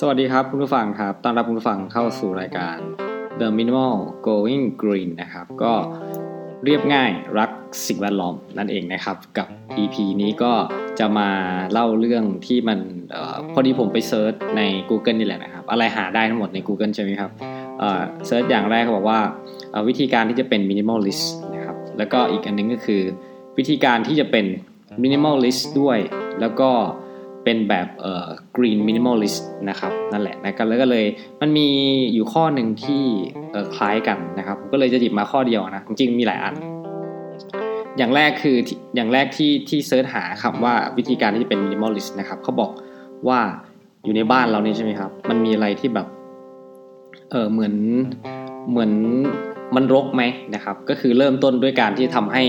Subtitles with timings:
[0.00, 2.76] สวัสดีครับคุณผู้ฟังครับ ต้อนรับคุณผู้ฟังเข้าสู่รายการ
[3.40, 5.72] The Minimal Going Green นะครับ ก็
[6.64, 7.50] เรียบง่ายรัก
[7.86, 9.48] สิ่งแวดล้อมนั่นเองนะครับ กับ
[9.82, 10.52] EP นี้ก็
[10.98, 11.28] จะมา
[11.72, 12.78] เล่าเรื่องที่มัน
[13.14, 17.30] เออพอดีผมไป search ใน Google นี่แหละนะครับ อะไรหาได้ทั้งหมดใน Google ใช่ไหมครับ
[18.26, 19.20] search อย่างแรกเขาบอกว่า
[19.88, 21.24] วิธีการที่จะเป็น minimalist
[21.54, 23.02] นะครับ แล้วก็อีกอันนึงก็คือ
[23.58, 24.46] วิธีการที่จะเป็น
[25.02, 25.98] minimalist ด้วย
[26.40, 26.70] แล้วก็
[27.46, 31.04] เป็นแบบเอ่อ green minimalist นะครับนั่นแหละนะครับแล้วก็เลย
[31.40, 31.68] มันมี
[32.14, 33.02] อยู่ข้อหนึ่งที่
[33.52, 36.54] เอ่อคล้ายกันนะครับก็เลยจะหยิบมาข้อเดียวนะจริงมีหลายอัน
[37.98, 38.56] อย่างแรกคือ
[38.96, 42.70] อย่างแรกที่ที่เซิร์ชหาคำว่าวิธีการที่จะเป็น minimalist นะครับเขาบอก
[43.28, 43.40] ว่า
[44.04, 46.06] อยู่ในบ้านเรานี่ใช่ไหมครับ มันมีอะไรที่แบบ
[47.30, 47.74] เออเหมือน
[48.70, 48.92] เหมือน
[49.76, 50.22] มันรกไหม
[50.54, 52.44] นะครับ ก็คือเริ่มต้นด้วยการที่ทำให้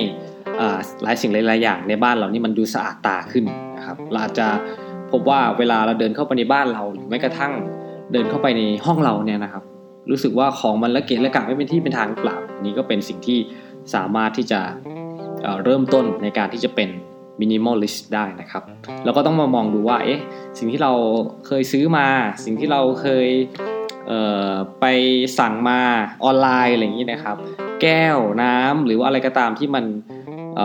[1.03, 3.45] หลายสิ่งหลายอย่างในบ้านเรานี่มันดูสะอาดตาขึ้น
[3.77, 4.47] นะครับ เราอาจจะ
[5.11, 7.53] พบว่าเวลาเราเดินเข้าไปในบ้านเราหรือแม้กระทั่ง
[8.11, 9.63] เดินเข้าไปในห้องเราเนี่ยนะครับ
[10.11, 13.39] รู้สึกว่าของมันละเกะละกะไม่เป็นที่เป็นทางเหล่านี้ก็เป็นสิ่งที่
[13.93, 14.61] สามารถที่จะ
[15.63, 16.89] เริ่มต้นในการที่จะเป็น
[17.41, 18.63] minimalist ได้นะครับ
[19.05, 20.19] เราก็ต้องมามองดูว่าเอ๊ะ
[20.57, 20.91] สิ่งที่เรา
[21.47, 22.07] เคยซื้อมา
[22.45, 23.27] สิ่งที่เราเคย
[24.81, 24.85] ไป
[25.39, 25.79] สั่งมา
[26.23, 27.37] ออนไลน์อะไรอย่างนี้นะครับ
[27.81, 29.85] แก้วน้ำหรือว่าอะไรก็ตามที่มัน
[30.59, 30.61] อ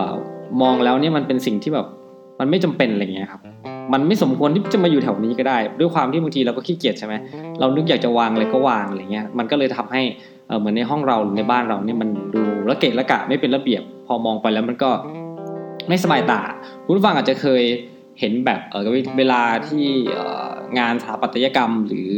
[0.62, 1.86] มองแล้วเนี่ยมันเป็นสิ่งที่แบบ
[2.40, 3.40] มันไม่จำเป็นอะไรเงี้ยครับ
[3.92, 7.14] มันไม่สมควรที่จะมาอยู่แถวนี้ก็ได้ ด้วยความที่บางทีเราก็ขี้เกียจใช่ไหม
[7.61, 10.02] เรานึกอยากจะวางอะไรก็วางอะไรเงี้ยมันก็เลยทำให้
[10.58, 14.91] เหมือนในห้องเราในบ้านเราเนี่ยมันดูละเกะละกะไม่เป็นระเบียบ พอมองไปแล้วมันก็
[15.89, 16.41] ไม่สบายตา
[16.84, 17.62] คุณผู้ฟังอาจจะเคย
[18.20, 19.84] เห็นแบบเออเวลาที่
[20.78, 22.11] งานสถาปัตยกรรมหรือ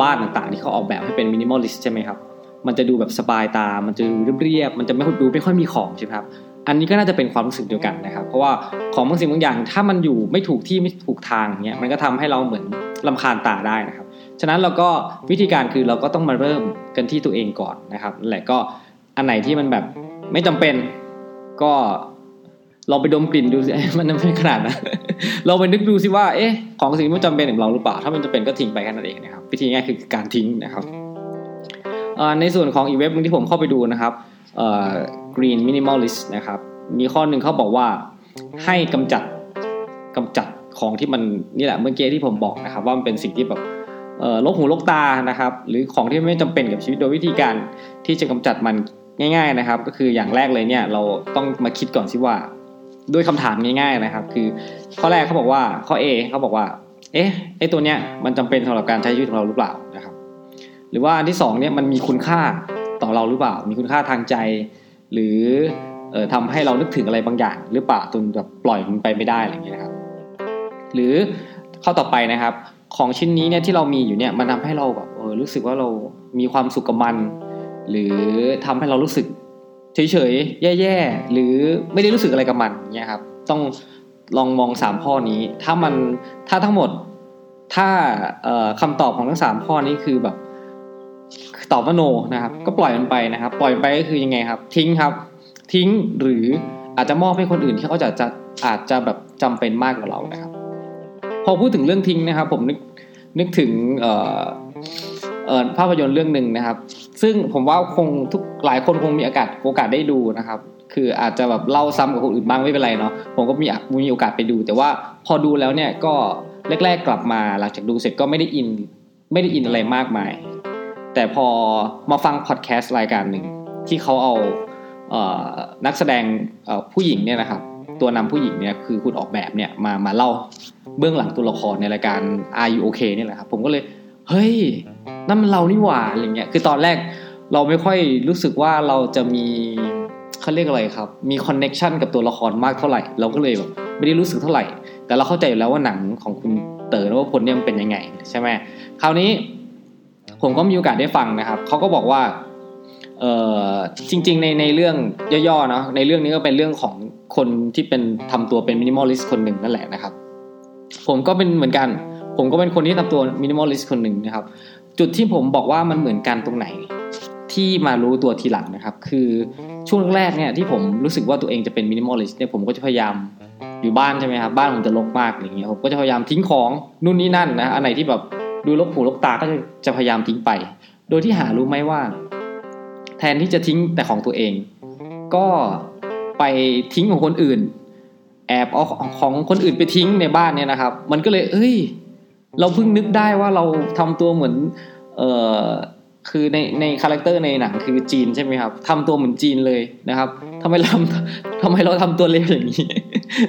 [0.00, 2.18] บ้านต่างๆ ที่เขาออกแบบให้เป็น minimalist ใช่ไหมครับ
[2.66, 6.26] มันจะดูแบบสบายตา มันจะดูเรียบๆมันจะไม่ดูไม่ค่อยมีของใช่ไหมครับ
[6.68, 8.52] อันนี้ก็น่าจะเป็นความรู้สึกเดียวกันนะครับ เพราะว่า
[8.94, 12.64] ของบางสิ่งบางอย่าง ถ้ามันอยู่ไม่ถูกที่ไม่ถูกทางเนี้ยมันก็ทำให้เราเหมือน
[13.08, 14.06] รำคาญตาได้นะครับ
[14.40, 14.88] ฉะนั้นเราก็
[15.30, 16.62] วิธีการคือเราก็ต้องมาเริ่ม
[16.96, 18.58] กันที่ตัวเองก่อนนะครับแหละก็
[19.16, 19.84] อันไหนที่มันแบบ
[20.32, 20.74] ไม่จำเป็น
[21.62, 21.72] ก็
[22.90, 24.74] ลองไปดมกลิ่นดูสิมันไม่ขนาดนะ
[25.46, 30.84] เราไปนึกดูสิว่าเอ๊ะของสิ่งที่มันจำเป็นของเราหรือเปล่า ถ้ามันจะเป็นก็ทิ้งไปแค่นั้นเองนะครับวิธีง่ายคือการทิ้งนะครับ
[32.40, 34.12] ในส่วนของอีเว็บนึงที่ผมเข้าไปดูนะครับ
[35.36, 36.58] Green Minimalist นะครับ
[36.98, 37.86] มีข้อหนึ่งเขาบอกว่า
[38.64, 39.22] ให้กำจัด
[40.16, 40.46] กำจัด
[40.78, 41.22] ของที่มัน
[41.58, 43.60] นี่แหละเมื่อกี้ที่ผมบอกนะครับ ว่ามันเป็นสิ่งที่แบบ
[44.44, 47.54] ลกหูลกตานะครับ หรือของที่ไม่จำเป็นกับชีวิตโดยวิธีการ
[48.06, 48.76] ที่จะกำจัดมัน
[49.20, 51.02] ง่าย ๆนะครับ ก็คืออย่างแรกเลยเนี่ยเรา
[51.36, 52.36] ต้องมาคิดก่อนสิว่า
[53.12, 54.46] ด้วยคำถามง่าย ๆนะครับ คือ
[55.00, 56.66] ข้อแรกเขาบอกว่าข้อ A เขาบอกว่า
[57.14, 57.28] เอ๊ะ
[57.58, 60.14] ไอตัวเนี้ยมันจำเป็นสำหรับการใช้ชีวิตของเราหรือเปล่านะครับ
[60.90, 62.40] หรือว่าอันที่2เนี่ยมันมีคุณค่า
[63.02, 64.36] ต่อเราหรือเปล่า มีคุณค่าทางใจ
[65.12, 65.38] หรือ
[66.12, 69.92] เออทำให้เรานึกถึงอะไรบางอย่าง หรือเปล่าจนแบบปล่อยมันไปไม่ได้อะไรอย่างเงี้ยครับ
[70.94, 71.14] หรือ
[71.84, 72.54] ข้อต่อไปนะครับ
[72.96, 75.88] ของชิ้นนี้เนี่ยที่เรามีอยู่เนี่ยมันทำให้เราแบบเออรู้สึกว่าเรา
[76.38, 77.16] มีความสุขกับมัน
[77.90, 78.16] หรือ
[78.66, 79.26] ทำให้เรารู้สึก
[79.94, 81.54] เฉยๆแย่ๆหรือ
[81.92, 83.20] ไม่ได้รู้สึกอะไรกับมันเนี่ยครับ
[83.50, 83.60] ต้อง
[84.36, 85.94] ลองมองสามข้อนี้ ถ้ามัน
[86.48, 86.90] ถ้าทั้งหมด
[87.74, 87.88] ถ้า
[88.80, 90.36] คำตอบของทั้งสามข้อนี้คือแบบ
[91.72, 95.12] ตอบว่าโนนะครับ ก็ปล่อยมันไปนะครับ ปล่อยไปก็คือยังไงครับ ทิ้งครับ
[95.74, 95.88] ทิ้ง
[96.20, 96.44] หรือ
[96.96, 98.26] อาจจะมอบให้คนอื่นที่เขาจะจะ
[98.66, 100.50] อาจจะแบบจำเป็นมากกว่าเรานะครับ
[101.44, 102.78] พอพูดถึงเรื่องทิ้งนะครับ ผมนึก
[103.38, 103.70] นึกถึง
[104.00, 104.40] เอ่อ
[105.46, 106.76] เอ่อภาพยนตร์เรื่องหนึ่งนะครับ
[107.22, 110.58] ซึ่งผมว่าคงทุกหลายคนคงมีโอกาสโอกาสได้ดูนะครับ
[110.94, 113.66] คืออาจจะแบบเล่าซ้ำกับคนอื่นบ้างไม่เป็นไรเนาะผมก็มี
[114.04, 114.88] มีโอกาสไปดู แต่ว่า
[115.26, 116.14] พอดูแล้วเนี่ยก็
[116.84, 118.68] แรก ๆกลับมาหลังจากดูเสร็จก็ไม่ได้อิน
[119.32, 120.32] ไม่ได้อินอะไรมากมาย
[121.16, 121.46] แต่พอ
[122.10, 123.44] มาฟังพอดแคสต์รายการหนึ่ง
[123.88, 124.34] ที่เขาเอา
[125.10, 125.14] เอ
[125.46, 125.50] อ
[125.86, 126.24] นักแสดง
[126.92, 127.60] ผู้หญิงเนี่ยนะครับ
[128.00, 130.30] ตัวนำผู้หญิงเนี่ยคือคุณออกแบบเนี่ยมามาเล่า
[130.98, 132.20] เบื้องหลังตัวละครในรายการ
[132.62, 133.82] Are You OK เนี่ยแหละครับ ผมก็เลย
[134.28, 134.54] เฮ้ย
[135.28, 136.96] นั่นมันเรานี่หว่าอะไรเงี้ยคือตอนแรก
[137.52, 137.98] เราไม่ค่อย
[138.28, 139.46] รู้สึกว่าเราจะมี
[140.40, 144.64] เขาเรียกอะไรครับ มีคอนเน็ชันกับตัวละครมากเท่าไหร่ เราก็เลยแบบไม่ได้รู้สึกเท่าไหร่
[145.06, 146.52] แต่เราเข้าใจอยู่แล้วว่าหนังของคุณ
[146.90, 147.96] เต๋อว่าพลเนี่ยมันเป็นยังไง
[148.30, 148.48] ใช่ไหม
[149.02, 149.30] คราวนี้
[150.42, 152.22] ผมก็มีโอกาสได้ฟังนะครับเขาก็บอกว่า
[153.20, 153.24] เอ
[153.70, 153.74] อ
[154.10, 154.96] จริง ๆ ในในเรื่อง
[155.48, 156.94] ย่อๆเนาะในเรื่องนี้ก็เป็นเรื่องของ
[157.36, 160.12] คนที่เป็นทำตัวเป็น minimalist คนหนึ่งนั่นแหละนะครับ
[161.08, 161.88] ผมก็เป็นเหมือนกัน
[162.38, 164.44] ผมก็เป็นคนที่ทำตัว minimalist คนหนึ่งนะครับ
[164.98, 166.66] จุดที่ผมบอกว่ามันเหมือนกันตรงไหน
[167.52, 169.28] ที่มารู้ตัวทีหลังนะครับ คือ
[169.88, 173.14] ช่วงแรกเนี่ยที่ผมรู้สึกว่าตัวเองจะเป็น minimalist เนี่ยผมก็จะพยายาม
[173.82, 176.70] อยู่บ้านใช่ไหมครับบ้านผมจะรกมากอย่างเงี้ยผมก็จะพยายามทิ้งของ
[177.04, 178.20] นู่นนี่นั่นนะอันไหนที่แบบ
[178.66, 179.46] ดูรกหูรกตาก็
[179.86, 180.50] จะพยายามทิ้งไป
[181.10, 182.00] โดยที่หารู้ไหมว่า
[183.18, 184.52] แทนที่จะทิ้งแต่ของตัวเอง
[185.34, 185.46] ก็
[186.38, 186.44] ไป
[186.94, 187.60] ทิ้งของคนอื่น
[188.48, 188.84] แอบเอา
[189.20, 191.74] ของคนอื่นไปทิ้งในบ้านเนี่ยนะครับ มันก็เลย เอ้ย
[192.60, 193.64] เราเพิ่งนึกได้ว่าเรา
[193.98, 194.54] ทำตัวเหมือน
[195.16, 195.30] เอ่
[195.62, 195.66] อ
[196.30, 200.28] คือในใน character ในหนังคือจีนใช่ไหมครับทำตัวเหมือนจีนเลยนะครับ
[200.62, 200.92] ทำไมเรา
[201.62, 202.86] ทำไมเราทำตัวเลวอย่างนี้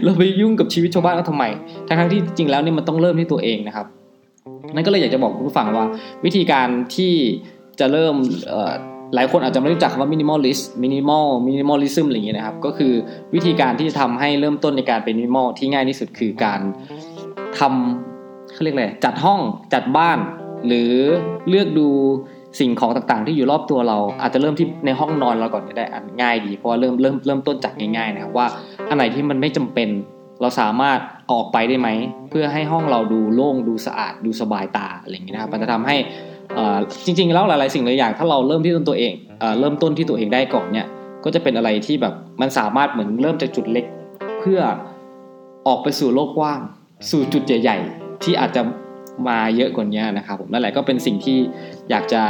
[0.04, 1.44] เราไปยุ่งกับชีวิตชาวบ้านเขาทำไม
[1.88, 3.88] ทั้งที่จริงแล้วเนี่ยมันต้องเริ่มที่ตัวเองนะครับ
[4.74, 5.88] นั่นก็เลยอยากจะบอกคุณผู้ฟังว่า
[6.26, 7.14] วิธีการที่
[7.80, 8.16] จะเริ่ม
[9.16, 12.94] หลายคนอาจจะไม่รู้จักคำว่า minimalist minimal minimalism อะไรอย่างเงี้ยนะครับ ก็คือ
[13.34, 16.60] วิธีการที่จะทำให้เริ่มต้นในการเป็นมินิมอลที่ง่ายที่สุดคือการ
[17.60, 19.40] ทำเขาเรียกอะไรจัดห้อง
[19.74, 20.18] จัดบ้าน
[20.68, 20.92] หรือ
[21.50, 21.88] เลือกดู
[22.60, 28.48] สิ่งของต่างๆ ที่อยู่รอบตัวเรา อาจจะเริ่มที่ในห้องนอนเราก่อนก็ได้อันง่ายดีเพราะว่าเริ่มเริ่มเริ่มต้นจากง่ายๆนะครับว่า
[28.90, 29.90] อันไหนที่มันไม่จำเป็น
[30.42, 31.00] เราสามารถ
[31.32, 31.90] ออกไปได้ไหม
[32.30, 35.96] เพื่อให้ห้องเราดูโล่งดูสะอาดดูสบายตาอะไรอย่างเงี้ยนะครับมันจะทำให้
[37.06, 39.14] จริงๆแล้วหลายๆสิ่งหลายอย่างถ้าเราเริ่มที่ต้นตัวเอง
[39.60, 40.88] เริ่มต้นที่ตัวเองได้ก่อนเนี่ย
[41.24, 43.86] ก็จะเป็นอะไรที่แบบมันสามารถเหมือนเริ่มจากจุดเล็ก
[44.40, 44.60] เพื่อ
[45.68, 46.60] ออกไปสู่โลกกว้าง
[47.10, 48.62] สู่จุดใหญ่ ๆ ที่อาจจะ
[49.28, 51.38] มาเยอะกว่านี้นะครับผมนั่นแหละก็เป็นสิ่งที่
[51.90, 52.24] อยากจะ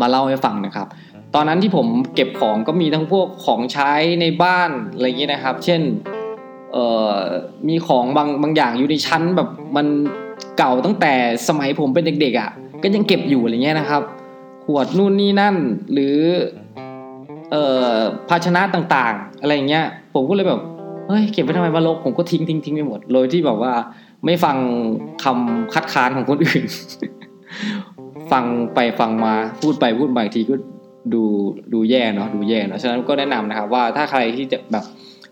[0.00, 0.86] มาเล่าให้ฟังนะครับ
[1.34, 5.80] ตอนนั้นที่ผมเก็บของก็มีทั้งพวกของใช้ในบ้านอะไรอย่างนี้นะครับ เช่น
[6.72, 7.16] เอ่อ
[7.68, 9.86] มีของบางบางอย่างอยู่ในชั้นแบบมัน
[10.58, 11.12] เก่าตั้งแต่
[11.48, 12.50] สมัยผมเป็นเด็กๆอะ่ะ
[12.82, 14.02] ก็ยังเก็บอยู่อะไรเงี้ยนะครับ
[14.64, 15.56] ขวดนู่นนี่นั่น
[15.92, 16.16] หรือ
[17.50, 17.94] เอ่อ
[18.28, 19.84] ภาชนะต่างๆ อะไรเงี้ย
[20.14, 20.60] ผมก็เลยแบบ
[21.08, 23.72] เฮ้ยเก็บไว้ทำไมวะลกผมก็ทิ้งทิ้งทิ้งไปหมด โดยที่แบบว่า
[24.24, 24.56] ไม่ฟัง
[25.24, 26.62] คำคัดค้านของคนอื่น
[28.32, 28.44] ฟัง
[28.74, 30.54] ไปฟังมาพูดไปพูดมาทีก็
[31.14, 31.22] ดู
[31.72, 34.84] ดูแย่เนาะดูแย่เนาะฉะนั้นก็แนะนำนะครับ ว่าถ้าใครที่จะแบบ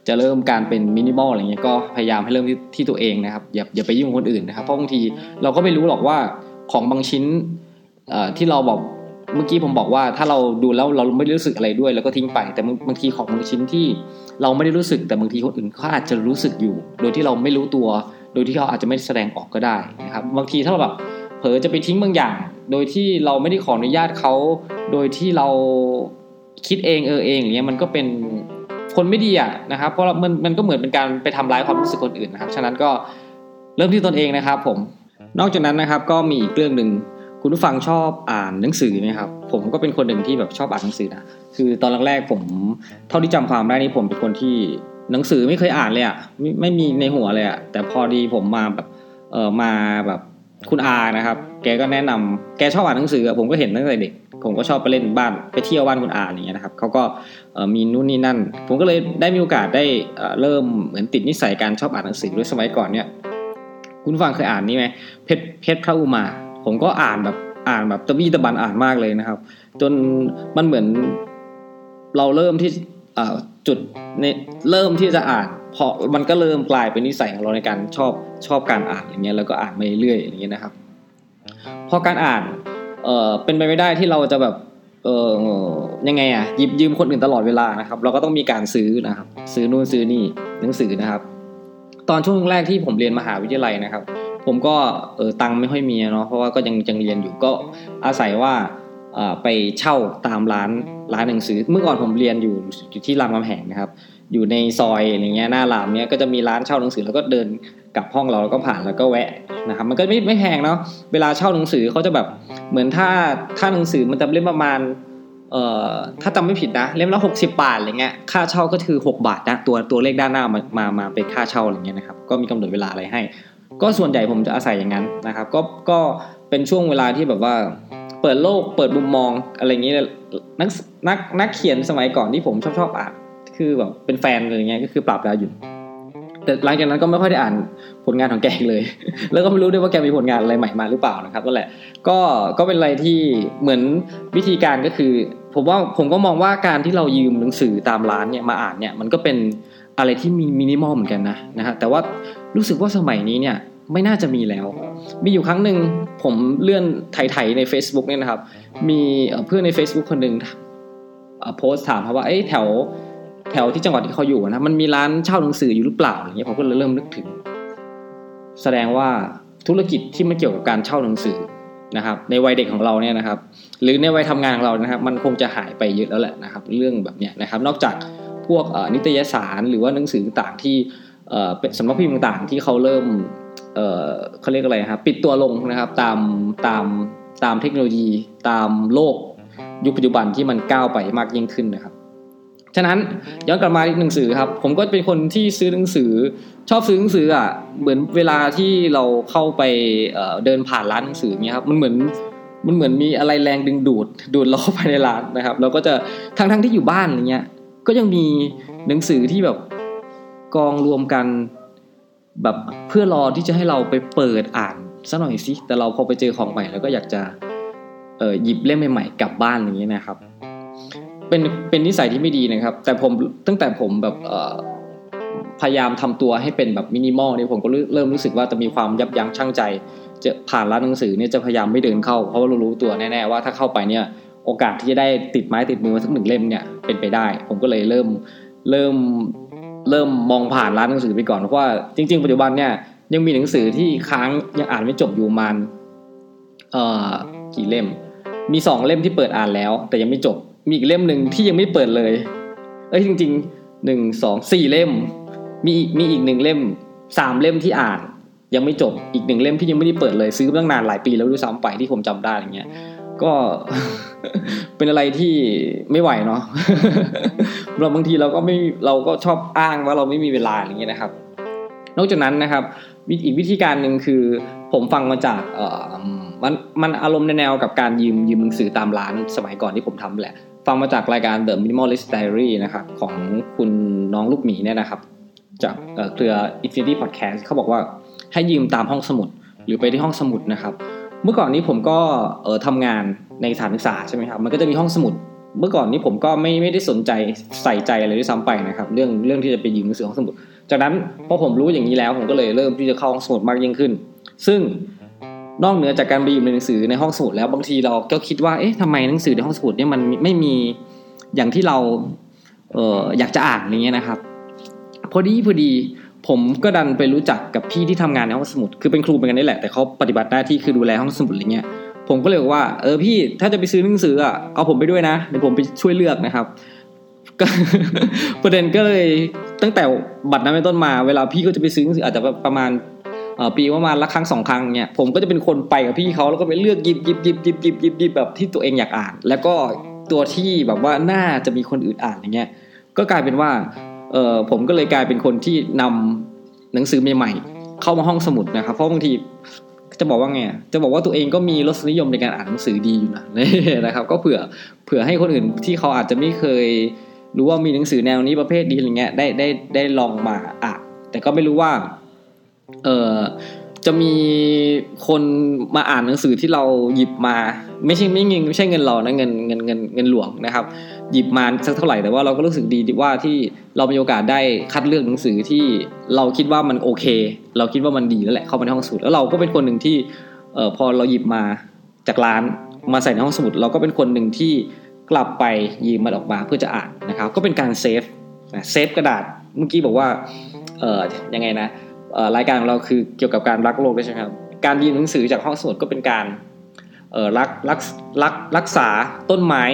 [0.09, 5.01] จะเริ่มการเป็นมินิมอลอะไรเงี้ยก็พยายามให้เริ่มที่ที่ตัวเองนะครับอย่าอย่าไปยุ่งคนอื่นนะครับเพราะบางที
[5.43, 6.17] เราก็ไม่รู้หรอกว่า
[6.73, 7.25] ของบางชิ้น
[8.37, 8.81] ที่เราบอก
[9.35, 13.87] เมื่อกี้ผมบอกว่าถ้าเราดูแล้วเราไม่รู้สึกอะไรด้วยแล้วก็ทิ้งไปแต่บางทีของบางชิ้นที่
[14.43, 17.89] เราไม่ได้รู้สึกแต่บางทีคนอื่นเขาอาจจะรู้สึกอยู่ โดยที่เราไม่รู้ตัว
[18.35, 20.95] โดยที่เขาอาจจะไม่แสดงออกก็ได้นะครับบางทีถ้าเราแบบ
[21.39, 22.35] เผลอจะไปทิ้งบางอย่าง
[22.73, 24.35] โดยที่เราไม่ได้ขออนุญาตเขา
[24.93, 25.49] โดยที่เรา
[26.67, 28.07] คิดเองเออเองอย่างเงี้ยมันก็เป็น
[28.96, 32.90] คนไม่ดีอะนะครับ เพราะมันมันก็เหมือนเป็นการไปทำร้ายความรู้สึกคนอื่นนะครับ ฉะนั้นก็
[33.76, 34.79] เริ่มที่ตนเองนะครับ ผม
[35.40, 36.88] นอกจากนั้นนะครับ ก็มีอีกเรื่องหนึ่ง
[37.43, 41.23] คุณผู้ฟังชอบอ่านหนังสือไหมครับผมก็เป็นคนหนึ่งที่แบบชอบอ่านหนังสือนะ
[41.56, 42.40] คือตอนแรกๆผม
[43.08, 44.56] เท่าที่จำความได้นี่ผมเป็นคนที่
[45.12, 48.87] หนังสือไม่เคยอ่านเลยอะ่ะไม่ไม่มีในหัวเลยอะ่ะแต่พอดีผมมาแบบ
[49.32, 49.73] เออมา
[50.06, 50.20] แบบ
[50.71, 54.13] คุณอานะครับ แกก็แนะนำแกชอบอ่านหนังสือผมก็เห็นตั้งแต่เด็ก
[54.45, 57.03] ผมก็ชอบไปเล่นบ้านไปเที่ยวบ้านคุณอาอย่างเงี้ยนะครับเขาก็
[57.75, 58.39] มีนู่นนี่นั่น
[58.69, 59.85] ผมก็เลยได้มีโอกาสได้
[60.41, 63.07] เริ่มเหมือนติดนิสัยการชอบอ่านหนังสือด้วยสมัยก่อนเนี่ย
[64.05, 64.85] คุณฟังเคยอ่านนี่ไหม
[65.25, 66.25] เพชรเพชรพระอุมา
[66.65, 67.37] ผมก็อ่านแบบ
[67.69, 69.39] อ่านแบบตะบี้ตะบันอ่านมากเลยนะครับ
[69.81, 69.93] จน
[70.57, 70.87] มันเหมือน
[72.17, 72.71] เราเริ่มที่
[73.67, 73.79] จุด
[74.21, 74.25] ใน
[74.71, 78.13] เริ่มที่จะอ่าน พอมันก็เริ่มกลายเป็นนิสัยของเราในการชอบ
[78.47, 80.73] ชอบการอ่านอย่างเงี้ยแล้วก็อ่านไปเรื่อยอย่างเงี้ยนะครับ
[81.91, 82.43] พอการอ่าน
[83.05, 84.55] เออเป็นไปไม่ได้ที่เราจะแบบ
[85.05, 85.31] เออ
[86.09, 90.25] ยังไงอะหยิบยืมคนอื่นตลอดเวลานะครับ เราก็ต้องมีการซื้อนะครับ ซื้อนู่นซื้อนี่
[90.61, 91.21] หนังสือนะครับ
[92.09, 94.03] ตอนช่วงแรกที่ผมเรียนมหาวิทยาลัยนะครับ
[94.47, 94.77] ผมก็
[95.17, 97.51] เออตังไม่ค่อยมีเนาะเพราะว่าก็ยังยังเรียนอยู่ก็
[98.07, 98.53] อาศัยว่า
[99.43, 99.49] ไป
[99.79, 99.97] เช่า
[100.27, 100.71] ตามร้าน
[101.15, 102.57] ร้านหนังสือ เมื่อก่อนผมเรียนอยู่
[102.91, 103.91] อยู่ที่รามคำแหงนะครับ
[104.33, 107.47] อยู่ในซอยอะไรเงี้ยหน้ารามเนี้ยก็จะมีร้านเช่าหนังสือแล้วก็เดิน
[107.97, 109.29] กลับห้องเราแล้วก็ผ่านแล้วก็แวะ
[109.69, 110.79] นะครับมันก็ไม่ไม่แพงเนาะ
[111.13, 112.26] เวลาเช่าหนังสือเขาจะแบบ
[112.71, 113.09] เหมือนถ้า
[113.59, 114.79] ถ้าหนังสือมันจะเล่มประมาณ
[115.52, 123.21] เอ่อถ้าจำไม่ผิดนะเล่มละหกสิบาทอะไรเงี้ยค่าเช่าก็คือหกบาทนะตัวตัวเลขด้านหน้ามามามาเป็นค่าเช่าอะไรเงี้ยนะครับก็มีกำหนดเวลาอะไรให้
[123.83, 125.61] ก็ส่วนใหญ่ผมจะอาศัยอย่างนั้นนะครับ ก็
[125.91, 125.99] ก็
[126.50, 127.55] เป็นช่วงเวลาที่แบบว่า
[128.23, 129.95] เปิดโลกเปิดมุมมองอะไรเงี้ย
[130.61, 130.69] นัก
[131.09, 133.12] นักนักเขียนสมัยก่อนที่ผมชอบชอบอ่าน
[133.59, 135.53] คือแบบเป็นแฟนอะไรเงี้ยก็คือปราบดาวหยุด
[136.45, 137.55] แต่หลังจากนั้นก็ไม่ค่อยได้อ่าน
[138.07, 138.83] ผลงานของแกเลย
[139.33, 141.69] แล้วก็ไม่รู้ด้วยว่าแกมีผลงานอะไรใหม่มาหรือเปล่านะครับก็แหละ
[142.09, 142.19] ก็
[142.59, 143.19] ก็เป็นอะไรที่
[143.62, 143.81] เหมือน
[144.37, 145.12] วิธีการก็คือ
[145.55, 149.37] ผมว่าผมก็มองว่าการที่เรายืมหนังสือตามร้านเนี่ยมาอ่านเนี่ยมันก็เป็น
[149.99, 152.00] อะไรที่มีมินิมอลเหมือนกันนะนะฮะแต่ว่า
[152.57, 153.57] รู้สึกว่าสมัยนี้เนี่ย
[153.93, 154.67] ไม่น่าจะมีแล้ว
[155.25, 155.77] มีอยู่ครั้งหนึ่ง
[156.23, 158.41] ผมเลื่อนไถๆใน Facebook เนี่ยนะครับ
[158.88, 159.00] มี
[159.47, 160.35] เพื่อนใน Facebook คนหนึ่ง
[161.59, 162.67] โพสต์ถามเขาว่าเอ้แถว
[163.52, 167.26] แถวที่จังหวัดที่เขาอยู่นะมันมีร้านเช่าหนังสืออยู่หรือเปล่าอย่างเงี้ยผมก็เลยเริ่มนึกถึง
[168.62, 169.09] แสดงว่า
[169.69, 171.38] ธุรกิจที่มันเกี่ยวกับการเช่าหนังสือ
[171.97, 173.38] นะครับ ในวัยเด็กของเราเนี่ยนะครับ
[173.83, 177.95] หรือในวัยทำงานของเรานะครับ มันคงจะหายไปเยอะแล้วแหละนะครับ เรื่องแบบเนี้ยนะครับ นอกจาก
[178.49, 178.64] พวก
[178.95, 180.76] นิตยสารหรือว่าหนังสือต่างๆที่
[181.78, 183.05] สำนักพิมพ์ต่างๆ ที่เขาเริ่ม
[184.40, 186.19] เขาเรียกอะไรครับปิดตัวลงนะครับตาม
[186.67, 186.85] ตาม
[187.45, 188.09] ตามเทคโนโลยี
[188.49, 189.17] ตามโลก
[189.85, 191.93] ยุคปัจจุบันที่มันก้าวไปมากยิ่งขึ้นนะครับ
[192.77, 192.99] ฉะนั้น
[193.49, 196.11] ย้อนกลับมาที่หนังสือครับ ผมก็เป็นคนที่ซื้อหนังสือ
[196.71, 197.49] ชอบซื้อหนังสืออะ
[197.81, 199.63] เหมือนเวลาที่เราเข้าไป
[200.45, 201.95] เดินผ่านร้านหนังสือเงี้ยครับมันเหมือน
[202.67, 205.95] มันเหมือนมีอะไรแรงดึงดูดดูดเราเข้าไปในร้านนะครับเราก็จะ
[206.39, 207.45] ทั้งทั้งที่อยู่บ้านอะไรเงี้ย
[207.87, 208.25] ก็ยังมี
[208.89, 209.57] หนังสือที่แบบ
[210.57, 211.27] กองรวมกัน
[212.43, 212.57] แบบ
[212.89, 214.77] เพื่อรอที่จะให้เราไปเปิดอ่าน
[215.11, 217.21] สักหน่อยสิแต่เราพอไปเจอของใหม่แล้วก็อยากจะ
[218.19, 220.17] เออหยิบเล่มใหม่ๆกลับบ้านอย่างนี้นะครับ
[221.28, 223.12] เป็นเป็นนิสัยที่ไม่ดีนะครับ แต่ผม
[223.47, 224.14] ตั้งแต่ผมแบบ
[225.61, 229.62] พยายามทำตัวให้เป็นแบบมินิมอลเนี่ยผมก็เริ่มรู้สึกว่าจะมีความยับยั้งชั่งใจ
[230.25, 234.04] จะผ่านร้านหนังสือเนี่ยจะพยายามไม่เดินเข้า เพราะว่าเรารู้ตัวแน่ๆว่าถ้าเข้าไปเนี่ย
[234.44, 238.06] โอกาสที่จะได้ติดไม้ติดมือสักหนึ่งเล่มเนี่ยเป็นไปได้ ผมก็เลยเริ่ม
[238.70, 238.94] เริ่ม
[239.90, 242.73] เริ่มมองผ่านร้านหนังสือไปก่อนเพราะว่าจริง ๆ ปัจจุบันเนี่ย
[243.14, 245.56] ยังมีหนังสือที่ค้างยังอ่านไม่จบอยู่มัน
[246.73, 247.08] เอ่อ
[247.54, 247.87] กี่เล่ม
[248.52, 250.37] มีสองเล่มที่เปิดอ่านแล้ว แต่ยังไม่จบ
[250.69, 252.13] มีอีกเล่มหนึ่งที่ยังไม่เปิดเลย
[252.91, 254.91] เอ้ยจริงๆหนึ่งสองสี่เล่ม
[255.67, 256.61] มีมีอีกหนึ่งเล่ม
[257.19, 258.01] สามเล่มที่อ่าน
[258.55, 262.69] ยังไม่จบอีกหนึ่งเล่มที่ยังไม่ได้เปิดเลย ซื้อมาตั้งนานหลายปีแล้วด้วยซ้ำไปที่ผมจำได้อย่างเงี้ย
[263.23, 263.33] ก็
[264.77, 265.35] เป็นอะไรที่
[265.93, 266.41] ไม่ไหวเนาะ
[267.79, 268.57] เราบางทีเราก็ไม่
[268.87, 271.11] เราก็ชอบอ้างว่าเราไม่มีเวลาอย่างเงี้ยนะครับ
[271.97, 272.63] นอกจากนั้นนะครับ
[273.25, 274.23] อีกวิธีการหนึ่งคือ
[274.73, 275.83] ผมฟังมาจากเออ
[276.43, 280.35] มันมันอารมณ์ในแนวกับการยืมยืมหนังสือตามร้านสมัยก่อนที่ผมทำแหละ
[280.69, 283.13] ฟังมาจากรายการ The Minimalist Diary นะครับของ
[283.57, 283.71] คุณ
[284.15, 285.01] น้องลูกหมีเนี่ยนะครับ
[285.63, 285.75] จาก
[286.15, 286.33] เครือ
[286.67, 287.81] Infinity Podcast เขาบอกว่า
[288.33, 289.29] ให้ยืมตามห้องสมุด
[289.67, 290.73] หรือไปที่ห้องสมุดนะครับ
[291.25, 291.99] เมื่อก่อนนี้ผมก็
[292.45, 293.05] เออทำงาน
[293.43, 295.13] ในสถานศึกษาใช่ไหมครับมันก็จะมีห้องสมุด
[295.61, 297.11] เมื่อก่อนนี้ผมก็ไม่ไม่ได้สนใจ
[297.63, 300.35] ใส่ใจอะไรด้วยซ้ำไปนะครับ เรื่องเรื่องที่จะไปยืมหนังสือห้องสมุด
[300.71, 300.93] จากนั้น
[301.29, 303.93] พอผมรู้อย่างนี้แล้วผมก็เลยเริ่มที่จะเข้าห้องสมุดมากยิ่งขึ้น
[304.47, 304.61] ซึ่ง
[305.65, 310.55] นอกเหนือจากการไปยืมหนังสือในห้องสมุดแล้วบางทีเราก็คิดว่าเอ๊ะทำไมหนังสือในห้องสมุดเนี่ยมันไม่มี
[311.37, 311.77] อย่างที่เรา
[312.73, 314.19] เอออยากจะอ่านอย่างเงี้ยนะครับ
[315.12, 315.71] พอดีพอดี
[316.29, 321.65] ผมก็ดันไปรู้จักกับพี่ที่ทำงานในห้องสมุดคือเป็นครูเป็นกันนี่แหละแต่เขาปฏิบัติหน้าที่คือดูแลห้องสมุดอะไรเงี้ย
[322.09, 326.47] ผมก็เลยบอกว่าเออพี่ถ้าจะไปซื้อหนังสืออะเอาผมไปด้วยนะเดี๋ยวผมไปช่วยเลือกนะครับ
[327.41, 327.47] ก็
[328.43, 329.05] ประเด็นก็เลย
[329.62, 329.83] ตั้งแต่
[330.33, 332.71] บัตรนั้นเป็นต้นมา เวลาพี่ก็จะไปซื้อหนังสืออาจจะประมาณ
[333.57, 339.54] ปีประมาณละครั้งสองครั้งเนี่ยผมก็จะเป็นคนไปกับพี่เขาแล้วก็ไปเลือกยิบยิบยิบยิบยิบยิบยิบแบบที่ตัวเองอยากอ่าน แล้วก็
[340.12, 342.49] ตัวที่แบบว่าน่าจะมีคนอื่นอ่านอย่างเงี้ย
[342.99, 343.50] ก็กลายเป็นว่า
[344.12, 349.12] เออผมก็เลยกลายเป็นคนที่นำหนังสือใหม่ๆเข้ามาห้องสมุดนะครับ เพราะบางที
[350.00, 350.40] จะบอกว่าไง
[350.73, 353.25] จะบอกว่าตัวเองก็มีรสนิยมในการอ่านหนังสือดีอยู่นะ
[353.87, 354.38] นะครับ ก็เผื่อ
[354.87, 356.66] เผื่อให้คนอื่นที่เขาอาจจะไม่เคย
[357.37, 360.80] รู้ว่ามีหนังสือแนวนี้ประเภทดีอะไรเงี้ยได้ได้ได้ลองมาอ่าน
[361.11, 361.73] แต่ก็ไม่รู้ว่า
[362.85, 363.17] เออ
[363.87, 364.15] จะมี
[365.07, 365.23] คน
[365.77, 366.63] มาอ่านหนังสือที่เรา
[366.95, 367.37] หยิบมา
[367.87, 370.65] ไม่ใช่ไม่เงินไม่ใช่เงินเรานะเงินเงินเงินเงินหลวงนะครับ
[371.13, 373.37] หยิบมาสักเท่าไหร่แต่ว่าเราก็รู้สึกดีว่าที่
[373.77, 374.41] เรามีโอกาสได้
[374.73, 375.65] คัดเลือกหนังสือที่
[376.17, 377.05] เราคิดว่ามันโอเค
[377.59, 379.97] เราคิดว่ามันดีแล้วแหละเข้ามาในห้องสมุดแล้วเราก็เป็นคนหนึ่งที่
[380.55, 381.43] เออพอเราหยิบมา
[382.09, 382.43] จากร้าน
[382.93, 384.53] มาใส่ในห้องสมุด เราก็เป็นคนหนึ่งที่
[385.11, 385.45] กลับไป
[385.87, 388.02] ยืมมันออกมาเพื่อจะอ่านนะครับ ก็เป็นการ save
[388.73, 389.23] save กระดาษ
[389.57, 390.09] เมื่อกี้บอกว่า
[390.81, 391.01] เออ
[391.35, 391.69] ยังไงนะ
[392.37, 394.33] รายการของเราคือเกี่ยวกับการรักโลกใช่ไหมครับ
[394.65, 396.27] การยืมหนังสือจากห้องสมุดก็เป็นการ
[397.38, 397.79] รักรัก
[398.23, 398.88] รักรักษา
[399.31, 399.65] ต้นไม้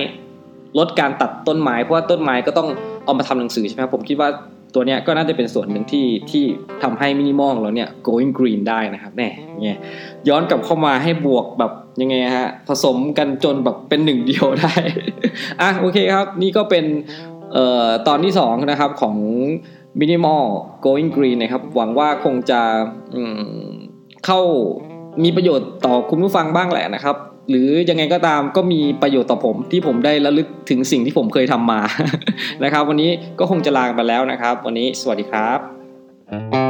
[0.79, 2.69] ลดการตัดต้นไม้ เพราะว่าต้นไม้ก็ต้อง
[3.05, 4.29] เอามาทำหนังสือใช่ไหมครับผมคิดว่า
[4.75, 6.45] ตัวเนี้ยก็น่าจะเป็นส่วนหนึ่งที่ที่
[6.83, 9.29] ทำให้มินิมอลเราเนี่ย going green ได้นะครับแน่
[9.63, 9.79] เนี่ย
[10.29, 14.75] ย้อนกลับเข้ามาให้บวกแบบยังไงฮะผสมกันจนแบบเป็นหนึ่งเดียวได้
[15.61, 16.85] อะโอเคครับ นี่ก็เป็น
[17.53, 19.17] เอ่อตอนที่สองนะครับของ
[20.01, 20.45] มินิมอล
[20.85, 22.61] going green นะครับ หวังว่าคงจะ
[24.27, 24.41] เข้า
[25.25, 27.17] มีประโยชน์ต่อคุณผู้ฟังบ้างแหละนะครับ
[27.51, 31.81] หรือยังไงก็ตามก็มีประโยชน์ต่อผมที่ผมได้ระลึกถึงสิ่งที่ผมเคยทำมา
[32.65, 36.64] นะครับ วันนี้ก็คงจะลาไปแล้วนะครับ วันนี้สวัสดีครับ